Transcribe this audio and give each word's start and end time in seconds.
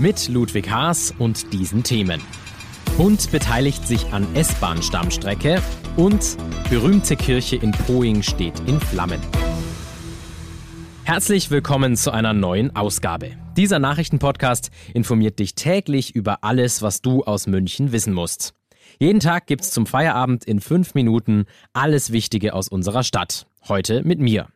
Mit 0.00 0.28
Ludwig 0.28 0.70
Haas 0.70 1.12
und 1.18 1.52
diesen 1.52 1.82
Themen. 1.82 2.20
Bund 2.96 3.32
beteiligt 3.32 3.84
sich 3.84 4.12
an 4.12 4.32
S-Bahn-Stammstrecke 4.36 5.60
und 5.96 6.36
berühmte 6.70 7.16
Kirche 7.16 7.56
in 7.56 7.72
Poing 7.72 8.22
steht 8.22 8.60
in 8.66 8.78
Flammen. 8.78 9.20
Herzlich 11.02 11.50
willkommen 11.50 11.96
zu 11.96 12.12
einer 12.12 12.32
neuen 12.32 12.76
Ausgabe. 12.76 13.32
Dieser 13.56 13.80
Nachrichtenpodcast 13.80 14.70
informiert 14.94 15.40
dich 15.40 15.56
täglich 15.56 16.14
über 16.14 16.44
alles, 16.44 16.80
was 16.80 17.02
du 17.02 17.24
aus 17.24 17.48
München 17.48 17.90
wissen 17.90 18.14
musst. 18.14 18.54
Jeden 19.00 19.18
Tag 19.18 19.48
gibt's 19.48 19.72
zum 19.72 19.84
Feierabend 19.84 20.44
in 20.44 20.60
fünf 20.60 20.94
Minuten 20.94 21.46
alles 21.72 22.12
Wichtige 22.12 22.54
aus 22.54 22.68
unserer 22.68 23.02
Stadt. 23.02 23.48
Heute 23.66 24.04
mit 24.04 24.20
mir. 24.20 24.46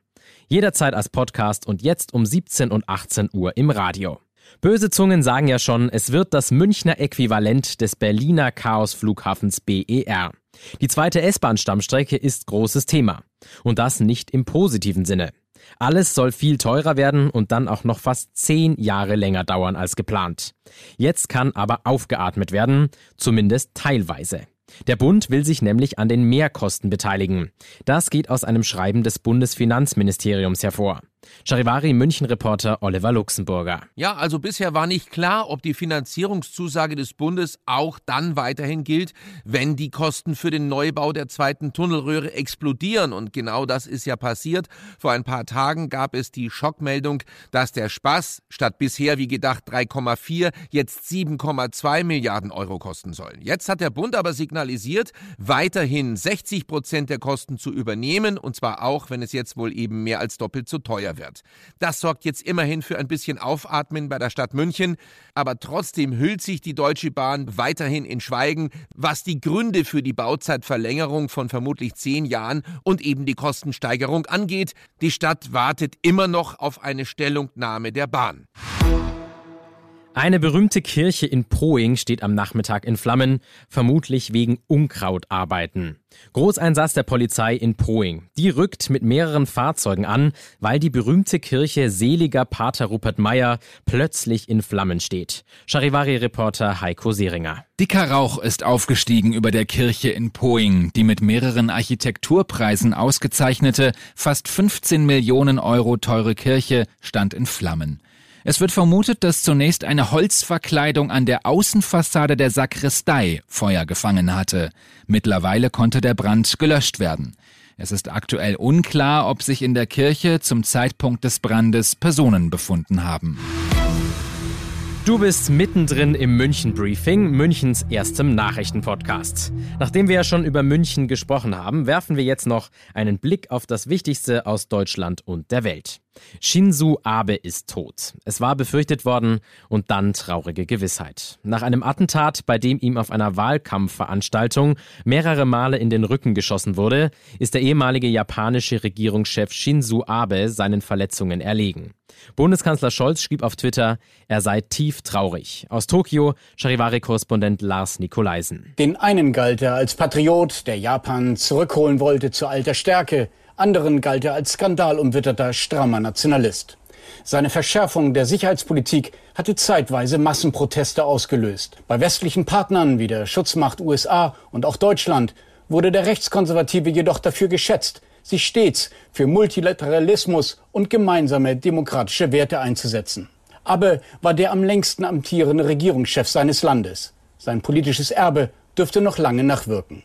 Jederzeit 0.47 0.95
als 0.95 1.09
Podcast 1.09 1.67
und 1.67 1.83
jetzt 1.83 2.15
um 2.15 2.25
17 2.25 2.71
und 2.71 2.89
18 2.89 3.31
Uhr 3.33 3.57
im 3.57 3.71
Radio. 3.71 4.21
Böse 4.61 4.91
Zungen 4.91 5.23
sagen 5.23 5.49
ja 5.49 5.59
schon, 5.59 5.89
es 5.89 6.13
wird 6.13 6.35
das 6.35 6.51
Münchner 6.51 7.01
Äquivalent 7.01 7.81
des 7.81 7.97
Berliner 7.97 8.53
Chaosflughafens 8.53 9.61
BER. 9.61 10.33
Die 10.81 10.89
zweite 10.89 11.21
S-Bahn-Stammstrecke 11.23 12.17
ist 12.17 12.47
großes 12.47 12.87
Thema. 12.87 13.23
Und 13.65 13.79
das 13.79 14.01
nicht 14.01 14.31
im 14.31 14.45
positiven 14.45 15.05
Sinne. 15.05 15.31
Alles 15.79 16.15
soll 16.15 16.33
viel 16.33 16.59
teurer 16.59 16.97
werden 16.97 17.31
und 17.31 17.53
dann 17.53 17.69
auch 17.69 17.85
noch 17.85 17.99
fast 17.99 18.37
zehn 18.37 18.81
Jahre 18.81 19.17
länger 19.17 19.45
dauern 19.45 19.77
als 19.77 19.97
geplant. 19.97 20.55
Jetzt 20.97 21.29
kann 21.29 21.53
aber 21.53 21.81
aufgeatmet 21.85 22.53
werden, 22.53 22.91
zumindest 23.17 23.71
teilweise. 23.75 24.43
Der 24.87 24.97
Bund 24.97 25.31
will 25.31 25.45
sich 25.45 25.63
nämlich 25.63 25.99
an 25.99 26.09
den 26.09 26.25
Mehrkosten 26.25 26.91
beteiligen. 26.91 27.51
Das 27.85 28.11
geht 28.11 28.31
aus 28.31 28.45
einem 28.45 28.63
Schreiben 28.63 29.03
des 29.03 29.19
Bundesfinanzministeriums 29.19 30.63
hervor. 30.63 31.01
Charivari 31.45 31.93
München-Reporter 31.93 32.83
Oliver 32.83 33.13
Luxemburger. 33.13 33.83
Ja, 33.95 34.15
also 34.15 34.39
bisher 34.39 34.75
war 34.75 34.87
nicht 34.87 35.11
klar, 35.11 35.51
ob 35.51 35.63
die 35.63 35.75
Finanzierungszusage 35.75 36.97
des 36.97 37.15
Bundes 37.15 37.59
auch 37.67 37.99
dann 38.05 38.37
weiterhin 38.37 38.85
gilt, 38.85 39.13
wenn 39.45 39.77
die 39.77 39.91
Kosten 39.91 40.37
für 40.37 40.51
den 40.51 40.69
Neubau 40.69 41.13
der 41.13 41.29
zweiten 41.29 41.73
Tunnelröhre 41.73 42.33
explodieren. 42.33 43.13
Und 43.13 43.33
genau 43.33 43.67
das 43.67 43.87
ist 43.87 44.05
ja 44.05 44.17
passiert. 44.17 44.67
Vor 44.99 45.13
ein 45.13 45.25
paar 45.25 45.47
Tagen 45.47 45.89
gab 45.89 46.15
es 46.15 46.31
die 46.31 46.51
Schockmeldung, 46.51 47.23
dass 47.51 47.73
der 47.73 47.89
Spaß 47.89 48.43
statt 48.49 48.79
bisher 48.79 49.19
wie 49.19 49.29
gedacht 49.29 49.65
3,4 49.69 50.53
jetzt 50.71 51.11
7,2 51.11 52.05
Milliarden 52.05 52.51
Euro 52.51 52.79
kosten 52.79 53.13
soll. 53.13 53.33
Jetzt 53.41 53.69
hat 53.69 53.81
der 53.81 53.91
Bund 53.91 54.17
aber 54.17 54.33
signalisiert, 54.33 55.13
weiterhin 55.39 56.17
60 56.17 56.67
Prozent 56.67 57.11
der 57.11 57.19
Kosten 57.19 57.59
zu 57.59 57.73
übernehmen. 57.73 58.39
Und 58.39 58.57
zwar 58.57 58.83
auch, 58.83 59.11
wenn 59.11 59.23
es 59.23 59.33
jetzt 59.33 59.57
wohl 59.57 59.77
eben 59.77 60.03
mehr 60.05 60.21
als 60.21 60.39
doppelt 60.39 60.69
so 60.69 60.79
teuer 60.79 61.12
teuer 61.13 61.19
wird. 61.19 61.43
Das 61.79 62.01
sorgt 62.01 62.25
jetzt 62.25 62.43
immerhin 62.43 62.83
für 62.83 62.99
ein 62.99 63.09
bisschen 63.09 63.39
Aufatmen 63.39 64.09
bei 64.09 64.19
der 64.19 64.31
Stadt 64.31 64.55
München, 64.55 64.97
aber 65.35 65.59
trotzdem 65.59 66.17
hüllt 66.17 66.43
sich 66.43 66.61
die 66.61 66.75
Deutsche 66.75 67.11
Bahn 67.11 67.57
weiterhin 67.57 68.05
in 68.05 68.21
Schweigen, 68.21 68.71
was 68.95 69.23
die 69.23 69.41
Gründe 69.41 69.85
für 69.85 70.03
die 70.03 70.13
Bauzeitverlängerung 70.13 71.29
von 71.29 71.49
vermutlich 71.49 71.95
zehn 71.95 72.25
Jahren 72.25 72.63
und 72.85 73.01
eben 73.01 73.27
die 73.27 73.35
Kostensteigerung 73.35 74.27
angeht. 74.27 74.73
Die 75.01 75.11
Stadt 75.11 75.53
wartet 75.53 75.97
immer 76.03 76.29
noch 76.29 76.59
auf 76.59 76.83
eine 76.83 77.05
Stellungnahme 77.05 77.93
der 77.93 78.07
Bahn. 78.07 78.47
Eine 80.15 80.39
berühmte 80.39 80.83
Kirche 80.83 81.27
in 81.27 81.47
Proing 81.47 81.97
steht 81.97 82.23
am 82.23 82.35
Nachmittag 82.35 82.85
in 82.85 82.99
Flammen, 82.99 83.41
vermutlich 83.71 84.35
wegen 84.35 84.59
Unkrautarbeiten. 84.67 85.97
Großeinsatz 86.35 86.93
der 86.93 87.03
Polizei 87.03 87.55
in 87.55 87.77
Proing. 87.77 88.29
Die 88.37 88.51
rückt 88.51 88.91
mit 88.91 89.03
mehreren 89.03 89.47
Fahrzeugen 89.47 90.05
an, 90.05 90.33
weil 90.61 90.79
die 90.79 90.91
berühmte 90.91 91.41
Kirche 91.41 91.89
seliger 91.89 92.45
Pater 92.45 92.87
Rupert 92.87 93.19
Meyer 93.19 93.59
plötzlich 93.87 94.51
in 94.51 94.61
Flammen 94.61 95.01
steht. 95.01 95.45
Charivari-Reporter 95.67 96.83
Heiko 96.83 97.13
Seringer. 97.13 97.65
Dicker 97.81 98.11
Rauch 98.11 98.37
ist 98.39 98.65
aufgestiegen 98.65 99.33
über 99.33 99.51
der 99.51 99.65
Kirche 99.65 100.11
in 100.11 100.31
Poing. 100.33 100.93
Die 100.95 101.05
mit 101.05 101.23
mehreren 101.23 101.71
Architekturpreisen 101.71 102.93
ausgezeichnete, 102.93 103.93
fast 104.15 104.49
15 104.49 105.07
Millionen 105.07 105.59
Euro 105.59 105.97
teure 105.97 106.35
Kirche 106.35 106.85
stand 107.01 107.33
in 107.33 107.47
Flammen. 107.47 108.03
Es 108.45 108.61
wird 108.61 108.73
vermutet, 108.73 109.23
dass 109.23 109.43
zunächst 109.43 109.85
eine 109.85 110.11
Holzverkleidung 110.11 111.11
an 111.11 111.27
der 111.27 111.47
Außenfassade 111.47 112.37
der 112.37 112.51
Sakristei 112.51 113.41
Feuer 113.47 113.87
gefangen 113.87 114.35
hatte. 114.35 114.71
Mittlerweile 115.07 115.71
konnte 115.71 116.01
der 116.01 116.15
Brand 116.15 116.59
gelöscht 116.59 116.99
werden. 116.99 117.37
Es 117.77 117.93
ist 117.93 118.11
aktuell 118.11 118.57
unklar, 118.57 119.29
ob 119.29 119.43
sich 119.43 119.63
in 119.63 119.75
der 119.75 119.87
Kirche 119.87 120.41
zum 120.41 120.65
Zeitpunkt 120.65 121.25
des 121.25 121.39
Brandes 121.39 121.97
Personen 121.97 122.51
befunden 122.51 123.05
haben. 123.05 123.39
Du 125.05 125.19
bist 125.19 125.51
mittendrin 125.51 126.15
im 126.15 126.37
München 126.37 126.75
Briefing, 126.75 127.33
Münchens 127.33 127.85
erstem 127.91 128.37
Nachrichtenpodcast. 128.37 129.53
Nachdem 129.81 130.07
wir 130.07 130.15
ja 130.15 130.25
schon 130.25 130.45
über 130.45 130.63
München 130.63 131.09
gesprochen 131.09 131.57
haben, 131.57 131.87
werfen 131.87 132.17
wir 132.17 132.23
jetzt 132.23 132.47
noch 132.47 132.71
einen 132.95 133.19
Blick 133.19 133.51
auf 133.51 133.67
das 133.67 133.89
Wichtigste 133.89 134.47
aus 134.47 134.69
Deutschland 134.69 135.27
und 135.27 135.51
der 135.51 135.65
Welt. 135.65 136.01
Shinzo 136.41 136.99
Abe 137.03 137.35
ist 137.35 137.69
tot. 137.69 138.15
Es 138.25 138.41
war 138.41 138.57
befürchtet 138.57 139.05
worden 139.05 139.41
und 139.69 139.91
dann 139.91 140.13
traurige 140.13 140.67
Gewissheit. 140.67 141.39
Nach 141.43 141.63
einem 141.63 141.83
Attentat, 141.83 142.47
bei 142.47 142.59
dem 142.59 142.79
ihm 142.81 142.97
auf 142.97 143.11
einer 143.11 143.37
Wahlkampfveranstaltung 143.37 144.77
mehrere 145.05 145.45
Male 145.45 145.79
in 145.79 145.91
den 145.91 146.05
Rücken 146.05 146.35
geschossen 146.35 146.77
wurde, 146.77 147.11
ist 147.39 147.55
der 147.55 147.63
ehemalige 147.63 148.09
japanische 148.09 148.83
Regierungschef 148.83 149.53
Shinzo 149.53 150.05
Abe 150.07 150.49
seinen 150.49 150.81
Verletzungen 150.81 151.41
erlegen. 151.41 151.95
Bundeskanzler 152.37 152.91
Scholz 152.91 153.23
schrieb 153.23 153.43
auf 153.43 153.57
Twitter, 153.57 153.99
er 154.29 154.41
sei 154.41 154.61
tief 154.61 155.03
traurig. 155.03 155.67
Aus 155.71 155.87
Tokio, 155.87 156.35
Charivari-Korrespondent 156.57 157.63
Lars 157.63 157.99
Nikolaisen. 157.99 158.75
Den 158.79 158.97
einen 158.97 159.33
galt 159.33 159.63
er 159.63 159.75
als 159.75 159.95
Patriot, 159.95 160.67
der 160.67 160.79
Japan 160.79 161.37
zurückholen 161.37 162.01
wollte 162.01 162.31
zu 162.31 162.47
alter 162.47 162.75
Stärke. 162.75 163.29
Anderen 163.63 164.01
galt 164.01 164.25
er 164.25 164.35
als 164.35 164.55
skandalumwitterter, 164.55 165.53
strammer 165.53 166.01
Nationalist. 166.01 166.79
Seine 167.23 167.49
Verschärfung 167.49 168.13
der 168.13 168.27
Sicherheitspolitik 168.27 169.13
hatte 169.37 169.55
zeitweise 169.55 170.19
Massenproteste 170.19 171.05
ausgelöst. 171.05 171.77
Bei 171.87 172.01
westlichen 172.01 172.45
Partnern 172.45 172.99
wie 172.99 173.07
der 173.07 173.25
Schutzmacht 173.25 173.81
USA 173.81 174.35
und 174.51 174.67
auch 174.67 174.77
Deutschland 174.77 175.37
wurde 175.69 175.93
der 175.93 176.07
Rechtskonservative 176.07 176.91
jedoch 176.91 177.21
dafür 177.21 177.47
geschätzt, 177.47 178.03
sich 178.25 178.45
stets 178.45 178.91
für 179.13 179.29
Multilateralismus 179.29 180.61
und 180.73 180.91
gemeinsame 180.91 181.55
demokratische 181.55 182.33
Werte 182.33 182.59
einzusetzen. 182.59 183.29
Abe 183.63 184.01
war 184.23 184.35
der 184.35 184.51
am 184.51 184.65
längsten 184.65 185.05
amtierende 185.05 185.67
Regierungschef 185.67 186.27
seines 186.27 186.65
Landes. 186.65 187.13
Sein 187.39 187.61
politisches 187.61 188.11
Erbe 188.11 188.51
dürfte 188.77 189.01
noch 189.01 189.19
lange 189.19 189.45
nachwirken. 189.45 190.03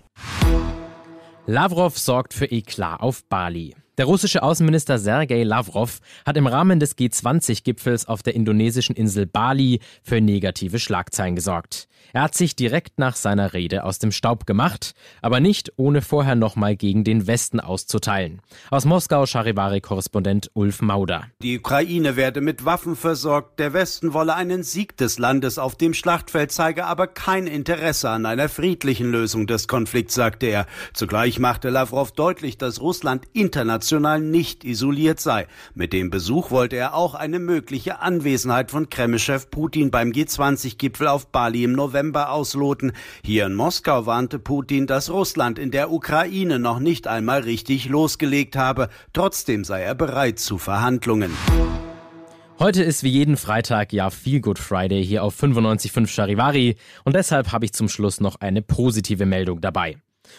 Lavrov 1.49 1.97
sorgt 1.97 2.33
für 2.33 2.51
Eklat 2.51 2.99
auf 2.99 3.23
Bali. 3.23 3.73
Der 3.97 4.05
russische 4.05 4.43
Außenminister 4.43 4.99
Sergei 4.99 5.41
Lavrov 5.41 6.01
hat 6.23 6.37
im 6.37 6.45
Rahmen 6.45 6.79
des 6.79 6.95
G20-Gipfels 6.99 8.07
auf 8.07 8.21
der 8.21 8.35
indonesischen 8.35 8.95
Insel 8.95 9.25
Bali 9.25 9.79
für 10.03 10.21
negative 10.21 10.77
Schlagzeilen 10.77 11.35
gesorgt. 11.35 11.87
Er 12.13 12.21
hat 12.21 12.35
sich 12.35 12.55
direkt 12.55 12.99
nach 12.99 13.15
seiner 13.15 13.53
Rede 13.53 13.83
aus 13.83 13.97
dem 13.97 14.11
Staub 14.11 14.45
gemacht, 14.45 14.93
aber 15.23 15.39
nicht 15.39 15.73
ohne 15.77 16.03
vorher 16.03 16.35
nochmal 16.35 16.75
gegen 16.75 17.03
den 17.03 17.25
Westen 17.25 17.59
auszuteilen. 17.59 18.39
Aus 18.69 18.85
Moskau 18.85 19.25
Charivari-Korrespondent 19.25 20.51
Ulf 20.53 20.83
Mauder. 20.83 21.25
Die 21.41 21.57
Ukraine 21.57 22.15
werde 22.15 22.39
mit 22.39 22.65
Waffen 22.65 22.95
versorgt, 22.95 23.59
der 23.59 23.73
Westen 23.73 24.13
wolle 24.13 24.35
einen 24.35 24.61
Sieg 24.61 24.95
des 24.97 25.17
Landes 25.17 25.57
auf 25.57 25.75
dem 25.75 25.95
Schlachtfeld, 25.95 26.51
zeige 26.51 26.85
aber 26.85 27.07
kein 27.07 27.47
Interesse 27.47 28.11
an 28.11 28.27
einer 28.27 28.47
friedlichen 28.47 29.11
Lösung 29.11 29.47
des 29.47 29.67
Konflikts, 29.67 30.13
sagte 30.13 30.45
er. 30.45 30.67
Zugleich 30.93 31.39
machte 31.39 31.69
Lavrov 31.69 32.11
deutlich, 32.11 32.59
dass 32.59 32.79
Russland 32.79 33.25
international 33.33 33.86
international 33.87 34.19
nicht 34.19 34.65
isoliert 34.65 35.19
sei. 35.19 35.47
Mit 35.73 35.93
dem 35.93 36.09
Besuch 36.09 36.51
wollte 36.51 36.75
er 36.75 36.93
auch 36.93 37.15
eine 37.15 37.39
mögliche 37.39 37.99
Anwesenheit 38.01 38.69
von 38.71 38.89
Kremlchef 38.89 39.49
Putin 39.49 39.91
beim 39.91 40.11
G20-Gipfel 40.11 41.07
auf 41.07 41.27
Bali 41.27 41.63
im 41.63 41.71
November 41.71 42.31
ausloten. 42.31 42.91
Hier 43.23 43.45
in 43.45 43.55
Moskau 43.55 44.05
warnte 44.05 44.39
Putin, 44.39 44.87
dass 44.87 45.09
Russland 45.09 45.57
in 45.57 45.71
der 45.71 45.91
Ukraine 45.91 46.59
noch 46.59 46.79
nicht 46.79 47.07
einmal 47.07 47.41
richtig 47.41 47.87
losgelegt 47.87 48.57
habe. 48.57 48.89
Trotzdem 49.13 49.63
sei 49.63 49.83
er 49.83 49.95
bereit 49.95 50.39
zu 50.39 50.57
Verhandlungen. 50.57 51.31
Heute 52.59 52.83
ist 52.83 53.03
wie 53.03 53.09
jeden 53.09 53.37
Freitag 53.37 53.93
ja 53.93 54.09
Feel 54.09 54.41
Good 54.41 54.59
Friday 54.59 55.05
hier 55.05 55.23
auf 55.23 55.41
95.5 55.41 56.07
Charivari 56.07 56.75
und 57.05 57.15
deshalb 57.15 57.51
habe 57.51 57.65
ich 57.65 57.73
zum 57.73 57.87
Schluss 57.87 58.19
noch 58.19 58.41
eine 58.41 58.61
positive 58.61 59.27
Meldung 59.27 59.61
dabei. 59.61 59.97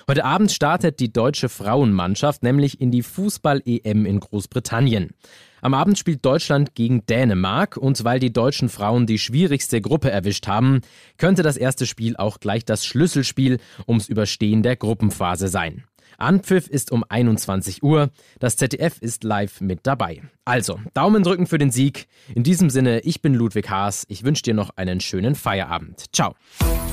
Heute 0.08 0.24
Abend 0.24 0.52
startet 0.52 1.00
die 1.00 1.12
deutsche 1.12 1.48
Frauenmannschaft 1.48 2.42
nämlich 2.42 2.80
in 2.80 2.90
die 2.90 3.02
Fußball-EM 3.02 4.06
in 4.06 4.20
Großbritannien. 4.20 5.10
Am 5.60 5.74
Abend 5.74 5.98
spielt 5.98 6.24
Deutschland 6.24 6.74
gegen 6.74 7.04
Dänemark 7.06 7.76
und 7.76 8.04
weil 8.04 8.20
die 8.20 8.32
deutschen 8.32 8.68
Frauen 8.68 9.06
die 9.06 9.18
schwierigste 9.18 9.80
Gruppe 9.80 10.10
erwischt 10.10 10.46
haben, 10.46 10.82
könnte 11.16 11.42
das 11.42 11.56
erste 11.56 11.86
Spiel 11.86 12.16
auch 12.16 12.38
gleich 12.40 12.64
das 12.64 12.86
Schlüsselspiel 12.86 13.58
ums 13.86 14.08
Überstehen 14.08 14.62
der 14.62 14.76
Gruppenphase 14.76 15.48
sein. 15.48 15.84
Anpfiff 16.18 16.66
ist 16.66 16.90
um 16.90 17.04
21 17.08 17.82
Uhr. 17.82 18.10
Das 18.40 18.56
ZDF 18.56 19.00
ist 19.00 19.24
live 19.24 19.60
mit 19.60 19.80
dabei. 19.84 20.22
Also, 20.44 20.80
Daumen 20.92 21.22
drücken 21.22 21.46
für 21.46 21.58
den 21.58 21.70
Sieg. 21.70 22.08
In 22.34 22.42
diesem 22.42 22.70
Sinne, 22.70 23.00
ich 23.00 23.22
bin 23.22 23.34
Ludwig 23.34 23.70
Haas. 23.70 24.04
Ich 24.08 24.24
wünsche 24.24 24.42
dir 24.42 24.54
noch 24.54 24.70
einen 24.76 25.00
schönen 25.00 25.36
Feierabend. 25.36 26.06
Ciao. 26.12 26.34